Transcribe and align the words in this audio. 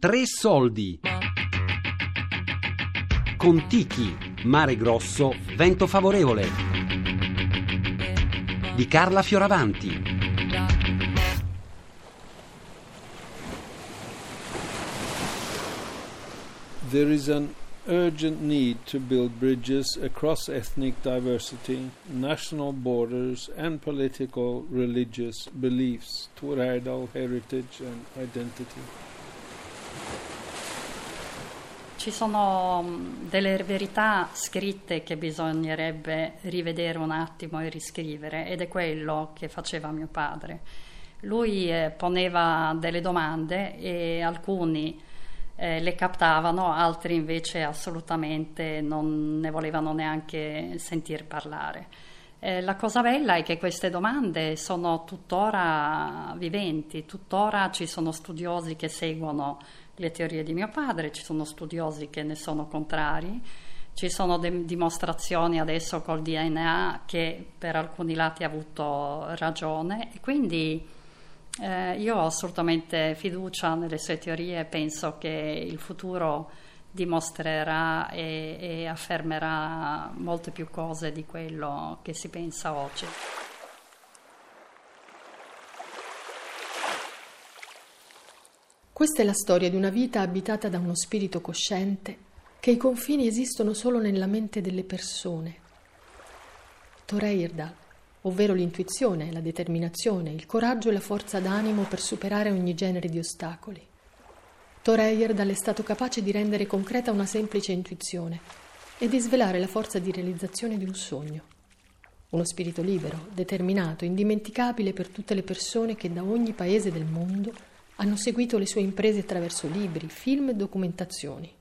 Tre 0.00 0.24
soldi. 0.24 0.98
Contichi, 3.36 4.16
mare 4.44 4.74
grosso, 4.74 5.34
vento 5.56 5.86
favorevole. 5.86 6.48
Di 8.76 8.88
Carla 8.88 9.20
Fioravanti. 9.20 10.02
There 16.88 17.12
is 17.12 17.28
an 17.28 17.54
urgent 17.86 18.40
need 18.40 18.86
to 18.86 18.98
build 19.00 19.38
bridges 19.38 19.98
across 20.02 20.48
ethnic 20.48 21.02
diversity, 21.02 21.90
national 22.08 22.72
borders, 22.72 23.50
and 23.54 23.82
political 23.82 24.64
religious 24.70 25.46
beliefs 25.48 26.30
Erdal 26.40 27.10
heritage 27.12 27.80
and 27.80 28.06
identity. 28.16 28.80
Ci 31.96 32.10
sono 32.10 32.82
mm, 32.82 33.28
delle 33.28 33.62
verità 33.62 34.30
scritte 34.32 35.02
che 35.02 35.18
bisognerebbe 35.18 36.38
rivedere 36.42 36.96
un 36.96 37.10
attimo 37.10 37.60
e 37.60 37.68
riscrivere 37.68 38.46
ed 38.46 38.62
è 38.62 38.68
quello 38.68 39.32
che 39.34 39.48
faceva 39.48 39.90
mio 39.90 40.08
padre. 40.10 40.60
Lui 41.20 41.70
eh, 41.70 41.90
poneva 41.90 42.74
delle 42.78 43.02
domande 43.02 43.76
e 43.76 44.22
alcuni 44.22 44.98
eh, 45.56 45.78
le 45.80 45.94
captavano, 45.94 46.72
altri 46.72 47.16
invece 47.16 47.62
assolutamente 47.64 48.80
non 48.80 49.38
ne 49.38 49.50
volevano 49.50 49.92
neanche 49.92 50.78
sentir 50.78 51.26
parlare. 51.26 51.88
Eh, 52.38 52.62
la 52.62 52.76
cosa 52.76 53.02
bella 53.02 53.34
è 53.34 53.42
che 53.42 53.58
queste 53.58 53.90
domande 53.90 54.56
sono 54.56 55.04
tuttora 55.04 56.34
viventi, 56.38 57.04
tuttora 57.04 57.70
ci 57.70 57.86
sono 57.86 58.10
studiosi 58.10 58.76
che 58.76 58.88
seguono 58.88 59.58
le 59.96 60.10
teorie 60.10 60.42
di 60.42 60.54
mio 60.54 60.68
padre, 60.68 61.12
ci 61.12 61.22
sono 61.22 61.44
studiosi 61.44 62.08
che 62.08 62.22
ne 62.22 62.34
sono 62.34 62.66
contrari, 62.66 63.40
ci 63.94 64.08
sono 64.08 64.38
de- 64.38 64.64
dimostrazioni 64.64 65.60
adesso 65.60 66.00
col 66.00 66.22
DNA 66.22 67.02
che 67.06 67.46
per 67.58 67.76
alcuni 67.76 68.14
lati 68.14 68.44
ha 68.44 68.46
avuto 68.46 69.34
ragione 69.36 70.12
e 70.14 70.20
quindi 70.20 70.86
eh, 71.60 72.00
io 72.00 72.16
ho 72.16 72.26
assolutamente 72.26 73.14
fiducia 73.14 73.74
nelle 73.74 73.98
sue 73.98 74.18
teorie 74.18 74.60
e 74.60 74.64
penso 74.64 75.18
che 75.18 75.28
il 75.28 75.78
futuro 75.78 76.50
dimostrerà 76.90 78.08
e, 78.10 78.56
e 78.58 78.86
affermerà 78.86 80.10
molte 80.14 80.50
più 80.50 80.68
cose 80.70 81.12
di 81.12 81.24
quello 81.24 81.98
che 82.02 82.14
si 82.14 82.28
pensa 82.28 82.74
oggi. 82.74 83.06
Questa 89.00 89.22
è 89.22 89.24
la 89.24 89.32
storia 89.32 89.70
di 89.70 89.76
una 89.76 89.88
vita 89.88 90.20
abitata 90.20 90.68
da 90.68 90.76
uno 90.76 90.94
spirito 90.94 91.40
cosciente 91.40 92.18
che 92.60 92.72
i 92.72 92.76
confini 92.76 93.26
esistono 93.26 93.72
solo 93.72 93.98
nella 93.98 94.26
mente 94.26 94.60
delle 94.60 94.84
persone. 94.84 95.54
Toreirdal, 97.06 97.72
ovvero 98.20 98.52
l'intuizione, 98.52 99.32
la 99.32 99.40
determinazione, 99.40 100.32
il 100.32 100.44
coraggio 100.44 100.90
e 100.90 100.92
la 100.92 101.00
forza 101.00 101.40
d'animo 101.40 101.84
per 101.84 101.98
superare 101.98 102.50
ogni 102.50 102.74
genere 102.74 103.08
di 103.08 103.18
ostacoli. 103.18 103.80
Toreirdal 104.82 105.48
è 105.48 105.54
stato 105.54 105.82
capace 105.82 106.22
di 106.22 106.30
rendere 106.30 106.66
concreta 106.66 107.10
una 107.10 107.24
semplice 107.24 107.72
intuizione 107.72 108.38
e 108.98 109.08
di 109.08 109.18
svelare 109.18 109.58
la 109.58 109.66
forza 109.66 109.98
di 109.98 110.12
realizzazione 110.12 110.76
di 110.76 110.84
un 110.84 110.94
sogno. 110.94 111.44
Uno 112.28 112.44
spirito 112.44 112.82
libero, 112.82 113.28
determinato, 113.32 114.04
indimenticabile 114.04 114.92
per 114.92 115.08
tutte 115.08 115.32
le 115.32 115.42
persone 115.42 115.96
che 115.96 116.12
da 116.12 116.22
ogni 116.22 116.52
paese 116.52 116.92
del 116.92 117.06
mondo 117.06 117.69
hanno 118.00 118.16
seguito 118.16 118.56
le 118.56 118.66
sue 118.66 118.80
imprese 118.80 119.20
attraverso 119.20 119.68
libri, 119.68 120.08
film 120.08 120.48
e 120.48 120.54
documentazioni. 120.54 121.52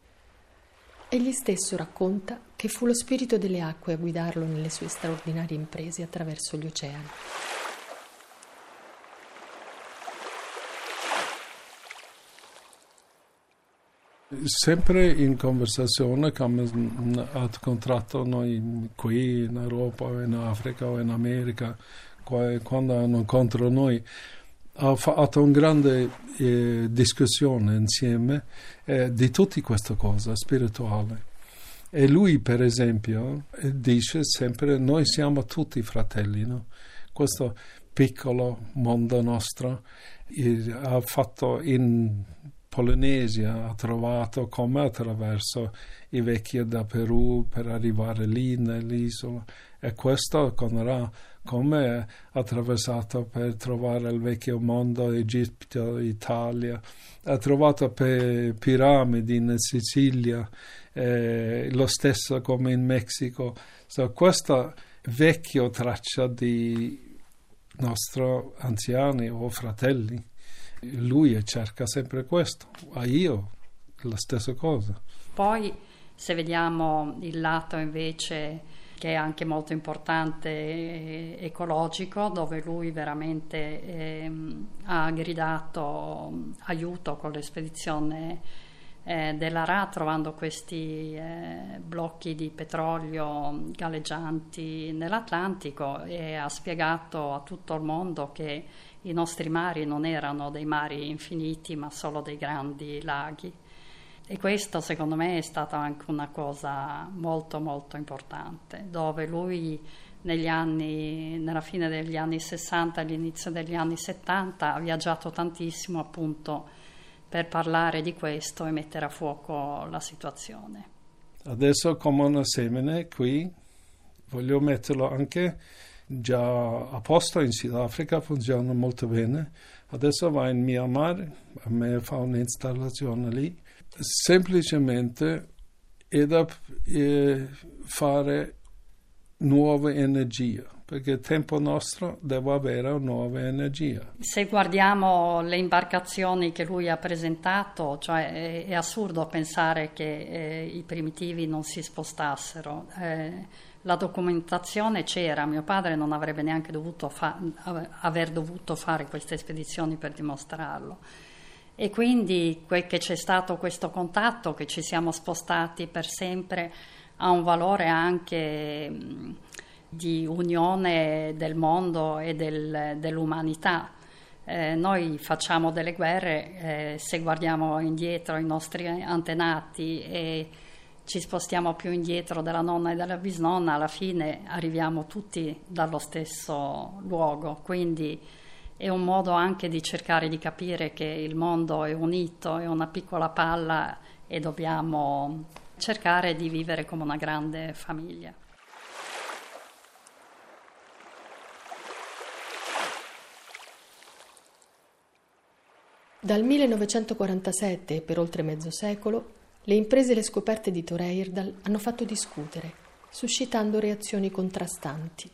Egli 1.10 1.34
stesso 1.34 1.76
racconta 1.76 2.40
che 2.56 2.70
fu 2.70 2.86
lo 2.86 2.94
spirito 2.94 3.38
delle 3.38 3.60
acque 3.60 3.94
a 3.94 3.98
guidarlo 3.98 4.46
nelle 4.46 4.70
sue 4.70 4.88
straordinarie 4.88 5.58
imprese 5.58 6.02
attraverso 6.02 6.56
gli 6.56 6.66
oceani. 6.66 7.08
Sempre 14.44 15.12
in 15.12 15.36
conversazione 15.36 16.32
come 16.32 16.70
ha 17.34 17.50
contratto 17.60 18.24
noi 18.24 18.90
qui 18.96 19.44
in 19.44 19.58
Europa, 19.58 20.06
in 20.24 20.36
Africa 20.36 20.86
o 20.86 21.00
in 21.02 21.10
America, 21.10 21.76
quando 22.24 22.96
hanno 22.96 23.18
incontro 23.18 23.68
noi, 23.70 24.02
ha 24.80 24.96
fatto 24.96 25.42
una 25.42 25.52
grande 25.52 26.10
eh, 26.38 26.88
discussione 26.90 27.76
insieme 27.76 28.46
eh, 28.86 29.14
di 29.14 29.30
tutte 29.30 29.62
queste 29.62 29.96
cose 29.96 30.36
spirituali. 30.36 31.16
E 31.90 32.08
lui, 32.08 32.40
per 32.40 32.62
esempio, 32.62 33.46
eh, 33.62 33.78
dice 33.78 34.24
sempre: 34.24 34.78
Noi 34.78 35.06
siamo 35.06 35.44
tutti 35.46 35.82
fratelli, 35.82 36.46
no? 36.46 36.68
Questo 37.12 37.56
piccolo 37.92 38.68
mondo 38.74 39.22
nostro 39.22 39.84
eh, 40.28 40.72
ha 40.82 41.02
fatto 41.02 41.62
in 41.62 42.24
Polinesia, 42.70 43.66
ha 43.66 43.74
trovato 43.74 44.48
come? 44.48 44.86
Attraverso 44.86 45.74
i 46.10 46.22
vecchi 46.22 46.64
da 46.68 46.86
Perù 46.86 47.48
per 47.50 47.68
arrivare 47.68 48.28
lì 48.28 48.56
nell'isola. 48.58 49.44
E 49.80 49.94
questo 49.94 50.54
Conrà 50.54 51.10
come 51.44 52.08
attraversato 52.34 53.26
per 53.26 53.56
trovare 53.56 54.12
il 54.12 54.22
vecchio 54.22 54.60
mondo, 54.60 55.12
Egitto, 55.12 55.98
Italia, 55.98 56.80
ha 57.24 57.38
trovato 57.38 57.90
per 57.90 58.54
piramidi 58.54 59.38
in 59.38 59.56
Sicilia, 59.58 60.48
eh, 60.94 61.70
lo 61.72 61.88
stesso 61.88 62.40
come 62.42 62.72
in 62.72 62.86
Messico. 62.86 63.56
So, 63.88 64.12
questa 64.12 64.72
vecchia 65.06 65.68
traccia 65.72 66.28
di 66.28 67.18
nostri 67.78 68.24
anziani 68.58 69.30
o 69.30 69.50
fratelli, 69.50 70.22
lui 70.82 71.44
cerca 71.44 71.86
sempre 71.86 72.26
questo, 72.26 72.68
a 72.94 73.06
io 73.06 73.52
la 74.04 74.18
stessa 74.18 74.54
cosa. 74.54 75.00
Poi 75.34 75.74
se 76.16 76.34
vediamo 76.34 77.18
il 77.22 77.40
lato 77.40 77.78
invece 77.78 78.78
che 79.00 79.12
è 79.12 79.16
anche 79.16 79.46
molto 79.46 79.72
importante 79.72 81.40
ecologico, 81.40 82.30
dove 82.30 82.62
lui 82.62 82.92
veramente 82.92 83.82
eh, 83.82 84.32
ha 84.84 85.10
gridato 85.12 86.52
aiuto 86.66 87.16
con 87.16 87.32
l'espedizione 87.32 88.42
eh, 89.10 89.34
della 89.34 89.66
Ra, 89.66 89.88
trovando 89.88 90.34
questi 90.34 91.16
eh, 91.16 91.80
blocchi 91.84 92.36
di 92.36 92.52
petrolio 92.52 93.60
galleggianti 93.72 94.92
nell'Atlantico 94.92 96.04
e 96.04 96.36
ha 96.36 96.48
spiegato 96.48 97.34
a 97.34 97.40
tutto 97.40 97.74
il 97.74 97.82
mondo 97.82 98.32
che 98.32 98.66
i 99.02 99.12
nostri 99.12 99.50
mari 99.50 99.84
non 99.84 100.06
erano 100.06 100.52
dei 100.52 100.66
mari 100.66 101.10
infiniti, 101.10 101.76
ma 101.76 101.90
solo 101.90 102.22
dei 102.22 102.38
grandi 102.38 103.02
laghi. 103.02 103.52
E 104.28 104.38
questo 104.38 104.80
secondo 104.80 105.16
me 105.16 105.38
è 105.38 105.42
stata 105.42 105.76
anche 105.76 106.06
una 106.12 106.28
cosa 106.28 107.10
molto 107.12 107.60
molto 107.60 107.98
importante, 107.98 108.86
dove 108.92 109.26
lui 109.26 109.82
negli 110.22 110.48
anni, 110.48 111.40
nella 111.40 111.62
fine 111.62 111.90
degli 111.90 112.16
anni 112.16 112.40
60 112.40 113.02
all'inizio 113.02 113.50
degli 113.50 113.74
anni 113.74 113.98
70 113.98 114.76
ha 114.76 114.80
viaggiato 114.80 115.32
tantissimo 115.32 116.00
appunto 116.00 116.78
per 117.30 117.48
parlare 117.48 118.02
di 118.02 118.14
questo 118.14 118.66
e 118.66 118.72
mettere 118.72 119.06
a 119.06 119.10
fuoco 119.10 119.86
la 119.86 120.00
situazione. 120.00 120.98
Adesso 121.46 121.96
come 121.96 122.24
una 122.24 122.44
semine 122.44 123.08
qui 123.08 123.50
voglio 124.30 124.60
metterlo 124.60 125.10
anche 125.10 125.58
già 126.06 126.90
a 126.90 127.00
posto 127.02 127.40
in 127.40 127.52
Sudafrica, 127.52 128.20
funziona 128.20 128.74
molto 128.74 129.08
bene. 129.08 129.52
Adesso 129.92 130.30
va 130.32 130.50
in 130.50 130.64
Myanmar, 130.64 131.32
a 131.62 131.70
me 131.70 132.00
fa 132.00 132.18
un'installazione 132.18 133.30
lì 133.30 133.58
semplicemente 134.00 135.50
è 136.08 136.26
da 136.26 136.46
eh, 136.86 137.48
fare 137.84 138.56
nuova 139.38 139.92
energia 139.92 140.79
perché 140.90 141.12
il 141.12 141.20
tempo 141.20 141.60
nostro 141.60 142.18
deve 142.20 142.52
avere 142.52 142.98
nuova 142.98 143.42
energia. 143.42 144.12
Se 144.18 144.46
guardiamo 144.46 145.40
le 145.42 145.58
imbarcazioni 145.58 146.52
che 146.52 146.66
lui 146.66 146.90
ha 146.90 146.98
presentato, 146.98 148.00
cioè 148.00 148.32
è, 148.32 148.66
è 148.66 148.74
assurdo 148.74 149.28
pensare 149.28 149.92
che 149.94 150.04
eh, 150.04 150.66
i 150.66 150.82
primitivi 150.82 151.46
non 151.46 151.64
si 151.64 151.84
spostassero. 151.84 152.88
Eh, 152.98 153.46
la 153.84 153.96
documentazione 153.98 155.04
c'era, 155.04 155.46
mio 155.46 155.62
padre 155.62 155.96
non 155.96 156.12
avrebbe 156.12 156.42
neanche 156.42 156.72
dovuto 156.72 157.08
fa- 157.10 157.40
aver 158.00 158.32
dovuto 158.32 158.76
fare 158.76 159.06
queste 159.06 159.38
spedizioni 159.38 159.96
per 159.96 160.14
dimostrarlo 160.14 160.98
e 161.76 161.92
quindi 161.92 162.64
quel 162.66 162.88
che 162.88 162.98
c'è 162.98 163.16
stato 163.16 163.58
questo 163.58 163.92
contatto, 163.92 164.56
che 164.56 164.66
ci 164.66 164.82
siamo 164.82 165.12
spostati 165.12 165.86
per 165.86 166.06
sempre, 166.06 166.74
ha 167.18 167.30
un 167.30 167.44
valore 167.44 167.86
anche 167.86 168.92
di 169.90 170.26
unione 170.26 171.34
del 171.36 171.56
mondo 171.56 172.20
e 172.20 172.36
del, 172.36 172.98
dell'umanità. 172.98 173.92
Eh, 174.46 174.76
noi 174.76 175.18
facciamo 175.18 175.72
delle 175.72 175.94
guerre, 175.94 176.94
eh, 176.94 176.98
se 176.98 177.20
guardiamo 177.20 177.80
indietro 177.80 178.36
ai 178.36 178.46
nostri 178.46 178.88
antenati 178.88 180.02
e 180.02 180.50
ci 181.06 181.20
spostiamo 181.20 181.74
più 181.74 181.92
indietro 181.92 182.42
della 182.42 182.62
nonna 182.62 182.92
e 182.92 182.96
della 182.96 183.18
bisnonna, 183.18 183.74
alla 183.74 183.88
fine 183.88 184.42
arriviamo 184.46 185.08
tutti 185.08 185.60
dallo 185.68 185.98
stesso 185.98 187.00
luogo. 187.02 187.60
Quindi 187.64 188.20
è 188.78 188.90
un 188.90 189.04
modo 189.04 189.32
anche 189.32 189.70
di 189.70 189.82
cercare 189.82 190.30
di 190.30 190.38
capire 190.38 190.94
che 190.94 191.06
il 191.06 191.36
mondo 191.36 191.84
è 191.84 191.94
unito, 191.94 192.58
è 192.58 192.66
una 192.68 192.88
piccola 192.88 193.30
palla 193.30 193.98
e 194.28 194.40
dobbiamo 194.40 195.46
cercare 195.78 196.36
di 196.36 196.48
vivere 196.48 196.86
come 196.86 197.04
una 197.04 197.18
grande 197.18 197.74
famiglia. 197.74 198.32
Dal 206.22 206.44
1947 206.44 207.96
e 207.96 208.02
per 208.02 208.20
oltre 208.20 208.42
mezzo 208.42 208.70
secolo 208.72 209.38
le 209.64 209.76
imprese 209.76 210.12
e 210.12 210.16
le 210.16 210.22
scoperte 210.22 210.70
di 210.70 210.84
Thor 210.84 211.00
Heyerdahl 211.00 211.54
hanno 211.62 211.80
fatto 211.80 212.04
discutere, 212.04 212.74
suscitando 213.10 213.80
reazioni 213.80 214.30
contrastanti. 214.30 215.32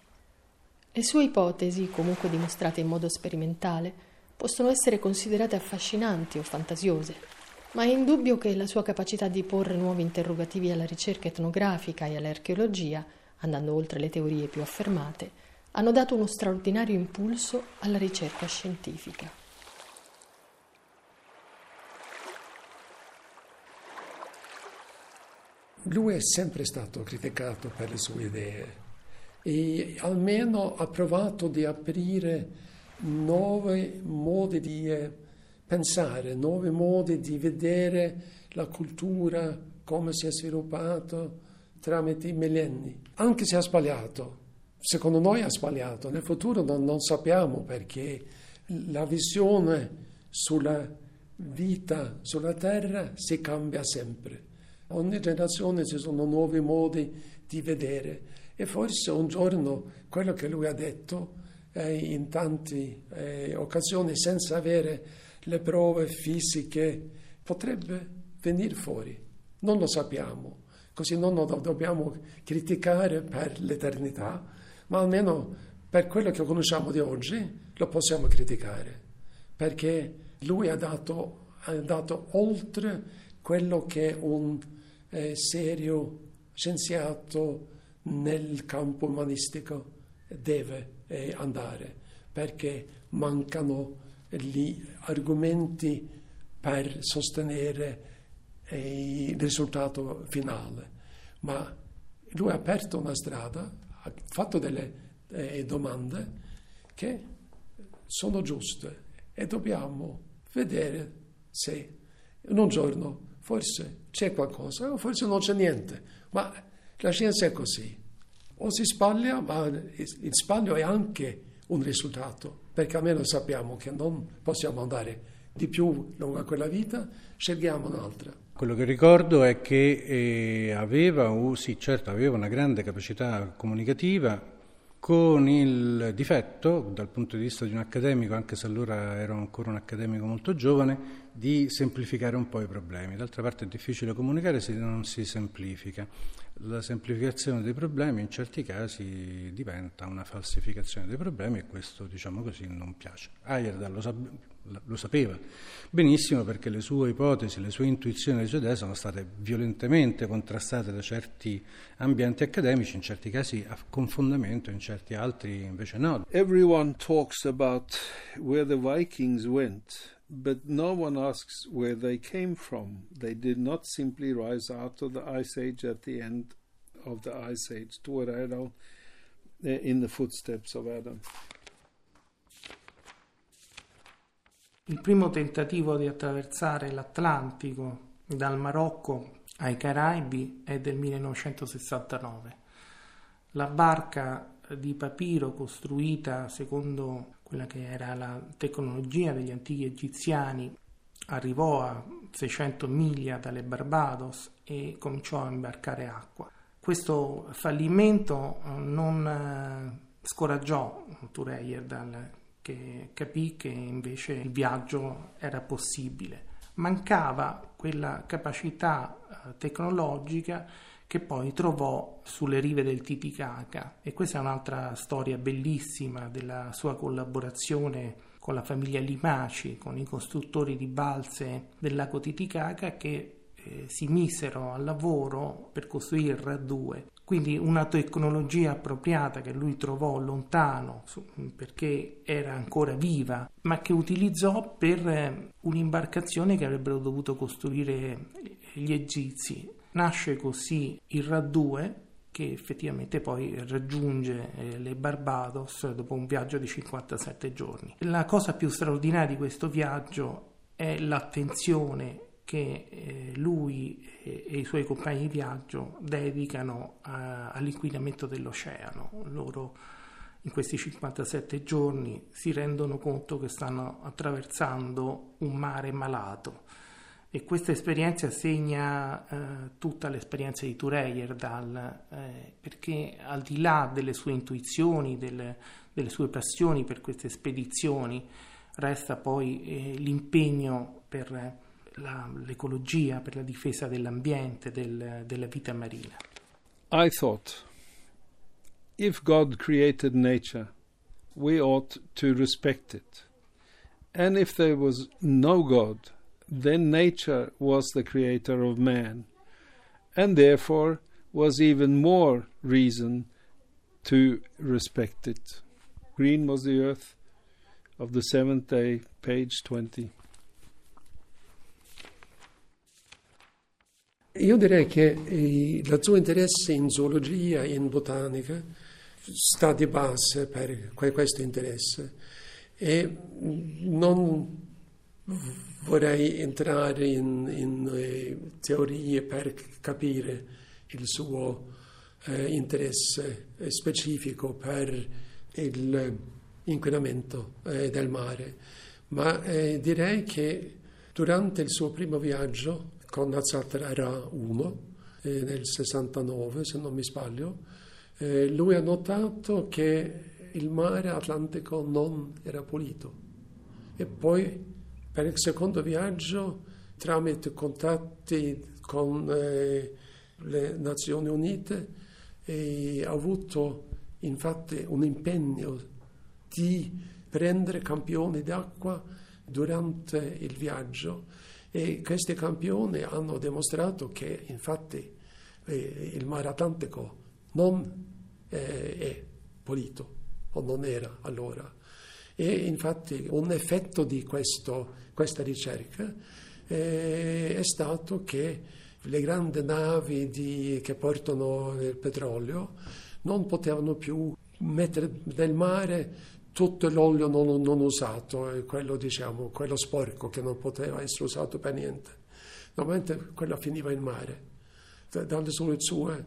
Le 0.92 1.04
sue 1.04 1.24
ipotesi, 1.24 1.90
comunque 1.90 2.30
dimostrate 2.30 2.82
in 2.82 2.88
modo 2.88 3.10
sperimentale, 3.10 3.92
possono 4.38 4.70
essere 4.70 5.00
considerate 5.00 5.56
affascinanti 5.56 6.38
o 6.38 6.44
fantasiose, 6.44 7.16
ma 7.72 7.82
è 7.82 7.88
indubbio 7.88 8.38
che 8.38 8.56
la 8.56 8.68
sua 8.68 8.84
capacità 8.84 9.28
di 9.28 9.42
porre 9.42 9.76
nuovi 9.76 10.04
interrogativi 10.04 10.70
alla 10.70 10.86
ricerca 10.86 11.28
etnografica 11.28 12.06
e 12.06 12.16
all'archeologia, 12.16 13.04
andando 13.40 13.74
oltre 13.74 14.00
le 14.00 14.10
teorie 14.10 14.46
più 14.46 14.62
affermate, 14.62 15.32
hanno 15.72 15.92
dato 15.92 16.14
uno 16.14 16.28
straordinario 16.28 16.94
impulso 16.94 17.64
alla 17.80 17.98
ricerca 17.98 18.46
scientifica. 18.46 19.45
Lui 25.90 26.16
è 26.16 26.22
sempre 26.22 26.66
stato 26.66 27.04
criticato 27.04 27.72
per 27.76 27.90
le 27.90 27.98
sue 27.98 28.24
idee 28.24 28.84
e 29.44 29.96
almeno 30.00 30.76
ha 30.76 30.88
provato 30.88 31.48
di 31.48 31.64
aprire 31.64 32.48
nuovi 33.02 34.02
modi 34.04 34.60
di 34.60 34.90
eh, 34.90 35.12
pensare, 35.66 36.34
nuovi 36.34 36.72
modi 36.72 37.20
di 37.20 37.38
vedere 37.38 38.22
la 38.54 38.66
cultura, 38.66 39.56
come 39.84 40.12
si 40.14 40.26
è 40.26 40.32
sviluppato 40.32 41.44
tramite 41.80 42.30
i 42.30 42.34
millenni, 42.34 43.00
anche 43.16 43.46
se 43.46 43.56
ha 43.56 43.62
sbagliato. 43.62 44.44
Secondo 44.80 45.20
noi 45.20 45.42
ha 45.42 45.50
sbagliato, 45.50 46.10
nel 46.10 46.24
futuro 46.24 46.64
non, 46.64 46.84
non 46.84 47.00
sappiamo 47.00 47.62
perché 47.62 48.26
la 48.90 49.06
visione 49.06 50.04
sulla 50.30 50.88
vita 51.36 52.18
sulla 52.22 52.54
Terra 52.54 53.12
si 53.14 53.40
cambia 53.40 53.84
sempre. 53.84 54.54
Ogni 54.90 55.20
generazione 55.20 55.86
ci 55.86 55.98
sono 55.98 56.26
nuovi 56.26 56.60
modi 56.60 57.12
di 57.48 57.62
vedere. 57.62 58.22
E 58.56 58.66
forse 58.66 59.12
un 59.12 59.28
giorno 59.28 59.92
quello 60.10 60.34
che 60.34 60.48
lui 60.48 60.68
ha 60.68 60.74
detto 60.74 61.34
eh, 61.72 61.94
in 61.94 62.30
tante 62.30 63.02
eh, 63.10 63.56
occasioni 63.56 64.16
senza 64.16 64.58
avere 64.58 65.04
le 65.42 65.60
prove 65.60 66.08
fisiche 66.08 67.10
potrebbe 67.44 68.08
venire 68.42 68.76
fuori. 68.76 69.18
Non 69.60 69.78
lo 69.78 69.88
sappiamo, 69.88 70.64
così 70.94 71.18
non 71.18 71.34
lo 71.34 71.46
dobbiamo 71.46 72.16
criticare 72.44 73.22
per 73.22 73.60
l'eternità, 73.60 74.44
ma 74.88 75.00
almeno 75.00 75.56
per 75.90 76.08
quello 76.08 76.32
che 76.32 76.44
conosciamo 76.44 76.92
di 76.92 77.00
oggi 77.00 77.60
lo 77.74 77.88
possiamo 77.88 78.28
criticare, 78.28 79.00
perché 79.56 80.14
lui 80.40 80.70
ha 80.70 80.76
dato, 80.76 81.48
ha 81.66 81.74
dato 81.74 82.28
oltre 82.32 83.04
quello 83.42 83.86
che 83.86 84.16
un 84.20 84.60
eh, 85.16 85.36
serio 85.36 86.20
scienziato 86.54 87.68
nel 88.04 88.66
campo 88.66 89.06
umanistico 89.06 89.94
deve 90.28 91.04
eh, 91.08 91.34
andare, 91.38 91.96
perché 92.32 92.88
mancano 93.10 94.04
gli 94.30 94.84
argomenti 95.02 96.08
per 96.60 96.98
sostenere 97.00 98.14
eh, 98.66 99.30
il 99.30 99.40
risultato 99.40 100.26
finale. 100.28 100.92
Ma 101.42 101.74
lui 102.32 102.50
ha 102.50 102.56
aperto 102.56 103.00
una 103.00 103.16
strada, 103.16 103.74
ha 104.02 104.14
fatto 104.26 104.60
delle 104.60 105.04
eh, 105.30 105.64
domande 105.64 106.44
che 106.94 107.24
sono 108.06 108.42
giuste 108.42 109.04
e 109.34 109.48
dobbiamo 109.48 110.20
vedere 110.52 111.12
se 111.50 111.98
in 112.50 112.58
un 112.58 112.68
giorno 112.68 113.25
forse 113.46 114.06
c'è 114.10 114.34
qualcosa 114.34 114.92
o 114.92 114.98
forse 114.98 115.28
non 115.28 115.38
c'è 115.38 115.54
niente, 115.54 116.02
ma 116.32 116.52
la 116.98 117.10
scienza 117.12 117.46
è 117.46 117.52
così, 117.52 117.96
o 118.56 118.72
si 118.72 118.84
sbaglia, 118.84 119.40
ma 119.40 119.68
il 119.68 120.34
sbaglio 120.34 120.74
è 120.74 120.82
anche 120.82 121.44
un 121.68 121.84
risultato, 121.84 122.62
perché 122.74 122.98
almeno 122.98 123.24
sappiamo 123.24 123.76
che 123.78 123.92
non 123.92 124.28
possiamo 124.42 124.82
andare 124.82 125.34
di 125.54 125.68
più 125.68 126.14
lungo 126.18 126.44
quella 126.44 126.66
vita, 126.66 127.08
scegliamo 127.38 127.88
un'altra. 127.88 128.34
Quello 128.52 128.74
che 128.74 128.84
ricordo 128.84 129.44
è 129.44 129.62
che 129.62 129.92
eh, 130.08 130.72
aveva, 130.72 131.32
oh, 131.32 131.54
sì, 131.54 131.78
certo, 131.78 132.10
aveva 132.10 132.36
una 132.36 132.48
grande 132.48 132.82
capacità 132.82 133.54
comunicativa, 133.56 134.55
con 135.06 135.48
il 135.48 136.14
difetto, 136.16 136.90
dal 136.92 137.10
punto 137.10 137.36
di 137.36 137.44
vista 137.44 137.64
di 137.64 137.72
un 137.74 137.78
accademico, 137.78 138.34
anche 138.34 138.56
se 138.56 138.66
allora 138.66 139.18
ero 139.18 139.36
ancora 139.36 139.70
un 139.70 139.76
accademico 139.76 140.26
molto 140.26 140.56
giovane, 140.56 141.28
di 141.32 141.70
semplificare 141.70 142.36
un 142.36 142.50
po' 142.50 142.60
i 142.60 142.66
problemi. 142.66 143.16
D'altra 143.16 143.44
parte 143.44 143.66
è 143.66 143.68
difficile 143.68 144.14
comunicare 144.14 144.60
se 144.60 144.74
non 144.74 145.04
si 145.04 145.24
semplifica. 145.24 146.08
La 146.60 146.82
semplificazione 146.82 147.62
dei 147.62 147.74
problemi 147.74 148.22
in 148.22 148.30
certi 148.30 148.64
casi 148.64 149.52
diventa 149.54 150.08
una 150.08 150.24
falsificazione 150.24 151.06
dei 151.08 151.18
problemi 151.18 151.60
e 151.60 151.66
questo, 151.66 152.06
diciamo 152.06 152.42
così, 152.42 152.66
non 152.68 152.96
piace. 152.96 153.30
Ayerda 153.44 153.90
lo, 153.90 154.02
sa- 154.02 154.14
lo 154.86 154.96
sapeva 154.96 155.38
benissimo 155.90 156.44
perché 156.44 156.70
le 156.70 156.82
sue 156.82 157.10
ipotesi, 157.10 157.62
le 157.62 157.72
sue 157.72 157.86
intuizioni, 157.86 158.42
le 158.42 158.48
sue 158.48 158.58
idee 158.58 158.76
sono 158.76 158.94
state 158.94 159.26
violentemente 159.38 160.28
contrastate 160.28 160.92
da 160.92 161.02
certi 161.02 161.64
ambienti 161.98 162.44
accademici, 162.44 162.96
in 162.96 163.02
certi 163.02 163.30
casi 163.30 163.66
con 163.90 164.08
fondamento, 164.08 164.70
in 164.70 164.80
certi 164.80 165.14
altri 165.14 165.64
invece 165.64 165.98
no. 165.98 166.26
Everyone 166.30 166.96
talks 166.98 167.46
about 167.46 167.98
where 168.38 168.66
the 168.66 168.78
Vikings 168.78 169.46
went. 169.46 170.15
But 170.30 170.68
no 170.68 170.94
one 170.94 171.18
asks 171.18 171.68
where 171.72 171.96
they 171.96 172.18
came 172.18 172.56
from. 172.56 173.04
They 173.12 173.34
did 173.34 173.58
not 173.58 173.86
simply 173.86 174.34
rise 174.34 174.70
out 174.70 175.02
of 175.02 175.14
the 175.14 175.24
Ice 175.28 175.58
Age 175.58 175.86
at 175.86 176.04
the 176.04 176.22
end 176.22 176.56
of 177.06 177.22
the 177.22 177.36
Ice 177.36 177.72
Age 177.72 178.00
toward 178.02 178.30
Adam, 178.30 178.74
eh, 179.64 179.80
in 179.82 180.02
the 180.02 180.08
footsteps 180.08 180.76
of 180.76 180.88
Adam. 180.88 181.20
Il 184.88 185.02
primo 185.02 185.30
tentativo 185.32 185.98
di 185.98 186.06
attraversare 186.06 186.92
l'Atlantico 186.92 188.14
dal 188.26 188.58
Marocco 188.58 189.40
ai 189.58 189.78
Caraibi 189.78 190.62
è 190.64 190.80
del 190.80 190.96
1969. 190.96 192.58
La 193.52 193.68
barca 193.68 194.54
di 194.78 194.94
papiro 194.94 195.54
costruita 195.54 196.50
secondo 196.50 197.35
quella 197.46 197.68
che 197.68 197.86
era 197.86 198.16
la 198.16 198.42
tecnologia 198.58 199.32
degli 199.32 199.52
antichi 199.52 199.86
egiziani, 199.86 200.76
arrivò 201.28 201.84
a 201.84 202.04
600 202.32 202.88
miglia 202.88 203.38
dalle 203.38 203.62
Barbados 203.62 204.52
e 204.64 204.96
cominciò 204.98 205.44
a 205.44 205.52
imbarcare 205.52 206.08
acqua. 206.08 206.50
Questo 206.80 207.48
fallimento 207.52 208.62
eh, 208.64 208.70
non 208.70 209.28
eh, 209.28 210.18
scoraggiò 210.24 211.06
Tureyer 211.32 212.32
che 212.64 213.12
capì 213.14 213.56
che 213.56 213.68
invece 213.68 214.34
il 214.34 214.52
viaggio 214.52 215.34
era 215.38 215.62
possibile. 215.62 216.54
Mancava 216.76 217.74
quella 217.76 218.24
capacità 218.26 219.18
eh, 219.20 219.58
tecnologica 219.60 220.66
che 221.08 221.20
poi 221.20 221.54
trovò 221.54 222.22
sulle 222.24 222.60
rive 222.60 222.84
del 222.84 223.02
Titicaca 223.02 223.98
e 224.02 224.14
questa 224.14 224.38
è 224.38 224.42
un'altra 224.42 224.96
storia 224.96 225.38
bellissima 225.38 226.28
della 226.30 226.72
sua 226.72 226.96
collaborazione 226.96 228.34
con 228.40 228.54
la 228.54 228.64
famiglia 228.64 229.00
Limaci, 229.00 229.78
con 229.78 229.98
i 229.98 230.06
costruttori 230.06 230.76
di 230.76 230.88
balze 230.88 231.70
del 231.80 231.96
lago 231.96 232.20
Titicaca 232.20 232.96
che 232.98 233.36
eh, 233.56 233.86
si 233.88 234.08
misero 234.08 234.72
al 234.72 234.84
lavoro 234.84 235.70
per 235.72 235.88
costruire 235.88 236.34
il 236.34 236.44
RAD2. 236.44 237.04
Quindi 237.24 237.58
una 237.58 237.86
tecnologia 237.86 238.72
appropriata 238.72 239.42
che 239.42 239.52
lui 239.52 239.78
trovò 239.78 240.20
lontano 240.20 241.04
perché 241.56 242.22
era 242.24 242.54
ancora 242.54 242.94
viva, 242.94 243.50
ma 243.62 243.80
che 243.80 243.94
utilizzò 243.94 244.76
per 244.78 245.08
eh, 245.08 245.50
un'imbarcazione 245.62 246.56
che 246.56 246.66
avrebbero 246.66 247.00
dovuto 247.00 247.36
costruire 247.36 248.28
gli 248.74 248.94
egizi 248.94 249.68
Nasce 249.96 250.36
così 250.36 251.00
il 251.08 251.24
RAD 251.24 251.50
2 251.50 251.96
che 252.32 252.52
effettivamente 252.52 253.22
poi 253.22 253.56
raggiunge 253.66 254.52
eh, 254.58 254.78
le 254.78 254.94
Barbados 254.94 255.90
dopo 255.92 256.16
un 256.16 256.26
viaggio 256.26 256.58
di 256.58 256.68
57 256.68 257.54
giorni. 257.54 257.96
La 258.00 258.26
cosa 258.26 258.54
più 258.54 258.68
straordinaria 258.68 259.28
di 259.28 259.38
questo 259.38 259.70
viaggio 259.70 260.52
è 260.76 261.00
l'attenzione 261.00 262.20
che 262.44 262.88
eh, 262.90 263.32
lui 263.38 264.06
e, 264.22 264.44
e, 264.50 264.58
i 264.58 264.66
suoi 264.66 264.84
compagni 264.84 265.22
di 265.22 265.28
viaggio 265.30 265.96
dedicano 266.02 266.98
all'inquinamento 267.04 268.28
dell'oceano. 268.28 269.24
Loro 269.28 269.78
in 270.42 270.52
questi 270.52 270.78
57 270.78 271.64
giorni 271.64 272.28
si 272.32 272.52
rendono 272.52 272.98
conto 272.98 273.40
che 273.40 273.48
stanno 273.48 274.02
attraversando 274.04 275.36
un 275.38 275.56
mare 275.56 275.94
malato 275.94 276.64
e 277.30 277.44
questa 277.44 277.72
esperienza 277.72 278.30
segna 278.30 279.28
eh, 279.28 279.70
tutta 279.78 280.08
l'esperienza 280.08 280.66
di 280.66 280.76
Tureyer 280.76 281.36
eh, 282.10 282.54
perché 282.62 283.18
al 283.22 283.42
di 283.42 283.60
là 283.60 283.92
delle 283.94 284.14
sue 284.14 284.32
intuizioni, 284.32 285.18
delle, 285.18 285.58
delle 285.92 286.10
sue 286.10 286.30
passioni 286.30 286.84
per 286.86 287.02
queste 287.02 287.28
spedizioni, 287.30 288.26
resta 288.76 289.18
poi 289.18 289.64
eh, 289.64 289.98
l'impegno 289.98 291.02
per 291.08 291.30
la, 291.96 292.30
l'ecologia, 292.46 293.20
per 293.20 293.36
la 293.36 293.42
difesa 293.42 293.88
dell'ambiente, 293.88 294.72
del, 294.72 295.24
della 295.26 295.48
vita 295.48 295.74
marina. 295.74 296.16
I 296.92 297.10
thought, 297.10 297.64
if 298.98 299.22
God 299.24 299.58
created 299.58 300.14
nature, 300.14 300.72
we 301.34 301.60
ought 301.60 302.00
to 302.16 302.34
respect 302.34 302.94
it. 302.94 303.26
And 304.14 304.38
if 304.38 304.56
there 304.56 304.76
was 304.76 305.10
no 305.20 305.64
God, 305.64 306.12
then 306.48 306.92
nature 306.92 307.52
was 307.60 307.90
the 307.94 308.04
creator 308.04 308.64
of 308.64 308.78
man, 308.78 309.26
and 310.16 310.38
therefore 310.38 311.00
was 311.34 311.60
even 311.62 312.02
more 312.02 312.48
reason 312.64 313.26
to 314.06 314.42
respect 314.60 315.28
it. 315.28 315.62
Green 316.16 316.48
was 316.48 316.64
the 316.64 316.82
earth 316.82 317.16
of 318.00 318.14
the 318.14 318.22
seventh 318.22 318.68
day, 318.68 319.02
page 319.22 319.64
20. 319.64 320.12
Io 324.38 324.58
direi 324.58 324.86
che 324.86 325.12
eh, 325.12 325.78
il 325.78 326.00
suo 326.02 326.16
interesse 326.16 326.74
in 326.74 326.90
zoologia 326.90 327.64
e 327.64 327.74
in 327.74 327.88
botanica 327.88 328.62
sta 329.18 329.72
di 329.72 329.88
base 329.88 330.46
per 330.46 330.92
questo 330.94 331.42
interesse 331.42 332.14
e 332.76 333.18
non 333.40 334.75
vorrei 335.86 336.40
entrare 336.40 337.08
in, 337.08 337.52
in 337.56 337.90
eh, 337.94 338.38
teorie 338.60 339.22
per 339.24 339.54
capire 339.82 340.46
il 340.88 341.08
suo 341.08 341.74
eh, 342.26 342.48
interesse 342.48 343.48
specifico 343.68 344.54
per 344.54 345.08
l'inquinamento 345.54 347.54
eh, 347.64 347.90
del 347.90 348.10
mare, 348.10 348.56
ma 349.10 349.44
eh, 349.44 349.80
direi 349.80 350.24
che 350.24 350.74
durante 351.14 351.62
il 351.62 351.70
suo 351.70 351.92
primo 351.92 352.20
viaggio 352.20 352.94
con 353.06 353.34
Azatara 353.34 354.28
1 354.30 354.80
eh, 355.22 355.42
nel 355.42 355.66
69, 355.66 356.66
se 356.66 356.78
non 356.78 356.94
mi 356.94 357.04
sbaglio, 357.04 357.60
eh, 358.18 358.48
lui 358.48 358.76
ha 358.76 358.82
notato 358.82 359.68
che 359.70 360.34
il 360.52 360.70
mare 360.70 361.10
Atlantico 361.10 361.86
non 361.86 362.34
era 362.44 362.62
pulito. 362.62 363.24
E 363.96 364.06
poi 364.06 364.74
per 365.16 365.28
il 365.28 365.40
secondo 365.40 365.82
viaggio, 365.82 366.64
tramite 366.98 367.54
contatti 367.54 368.62
con 368.82 369.26
eh, 369.32 369.94
le 370.36 370.76
Nazioni 370.76 371.30
Unite, 371.30 371.88
ha 373.06 373.10
avuto 373.10 373.86
infatti 374.20 374.84
un 374.86 375.06
impegno 375.06 375.80
di 376.50 377.02
prendere 377.30 377.80
campioni 377.80 378.44
d'acqua 378.44 379.02
durante 379.46 380.18
il 380.18 380.54
viaggio. 380.54 381.28
E 381.72 382.02
questi 382.02 382.34
campioni 382.34 383.02
hanno 383.04 383.38
dimostrato 383.38 384.12
che 384.12 384.44
infatti 384.48 385.16
eh, 385.64 386.12
il 386.14 386.26
mare 386.26 386.50
Atlantico 386.50 387.16
non 387.54 388.06
eh, 388.50 388.98
è 388.98 389.24
pulito 389.64 390.14
o 390.52 390.62
non 390.62 390.84
era 390.84 391.20
allora 391.22 391.74
e 392.36 392.52
infatti 392.66 393.28
un 393.30 393.52
effetto 393.52 394.04
di 394.04 394.24
questo, 394.24 394.94
questa 395.14 395.42
ricerca 395.42 396.14
eh, 396.68 397.56
è 397.56 397.64
stato 397.64 398.24
che 398.24 398.62
le 399.02 399.22
grandi 399.22 399.64
navi 399.64 400.30
di, 400.30 400.80
che 400.84 400.96
portano 400.96 401.80
il 401.80 401.96
petrolio 401.96 402.74
non 403.22 403.46
potevano 403.46 403.96
più 403.96 404.34
mettere 404.60 405.22
nel 405.36 405.54
mare 405.54 406.34
tutto 406.52 406.88
l'olio 406.90 407.28
non, 407.28 407.62
non 407.62 407.82
usato, 407.82 408.64
quello, 408.66 408.96
diciamo, 408.96 409.50
quello 409.50 409.76
sporco 409.76 410.30
che 410.30 410.42
non 410.42 410.58
poteva 410.58 411.02
essere 411.02 411.26
usato 411.26 411.60
per 411.60 411.74
niente. 411.74 412.10
Normalmente 412.76 413.32
quello 413.34 413.58
finiva 413.58 413.92
in 413.92 414.00
mare. 414.00 414.44
Dalle 415.10 415.52
sue, 415.52 415.76
sue 415.80 416.26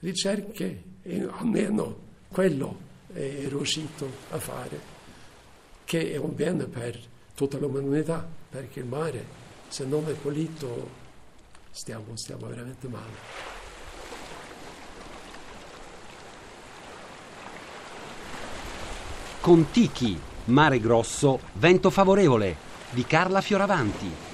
ricerche, 0.00 0.82
almeno 1.30 1.98
quello 2.28 2.76
è 3.10 3.46
riuscito 3.48 4.06
a 4.30 4.38
fare 4.38 5.03
che 5.84 6.12
è 6.12 6.16
un 6.16 6.34
bene 6.34 6.64
per 6.64 6.98
tutta 7.34 7.58
l'umanità, 7.58 8.26
perché 8.50 8.80
il 8.80 8.86
mare, 8.86 9.24
se 9.68 9.84
non 9.84 10.04
è 10.08 10.12
pulito, 10.12 10.88
stiamo, 11.70 12.04
stiamo 12.14 12.46
veramente 12.46 12.88
male. 12.88 13.52
Contichi, 19.40 20.18
Mare 20.46 20.80
Grosso, 20.80 21.38
Vento 21.54 21.90
Favorevole 21.90 22.56
di 22.90 23.04
Carla 23.04 23.42
Fioravanti. 23.42 24.33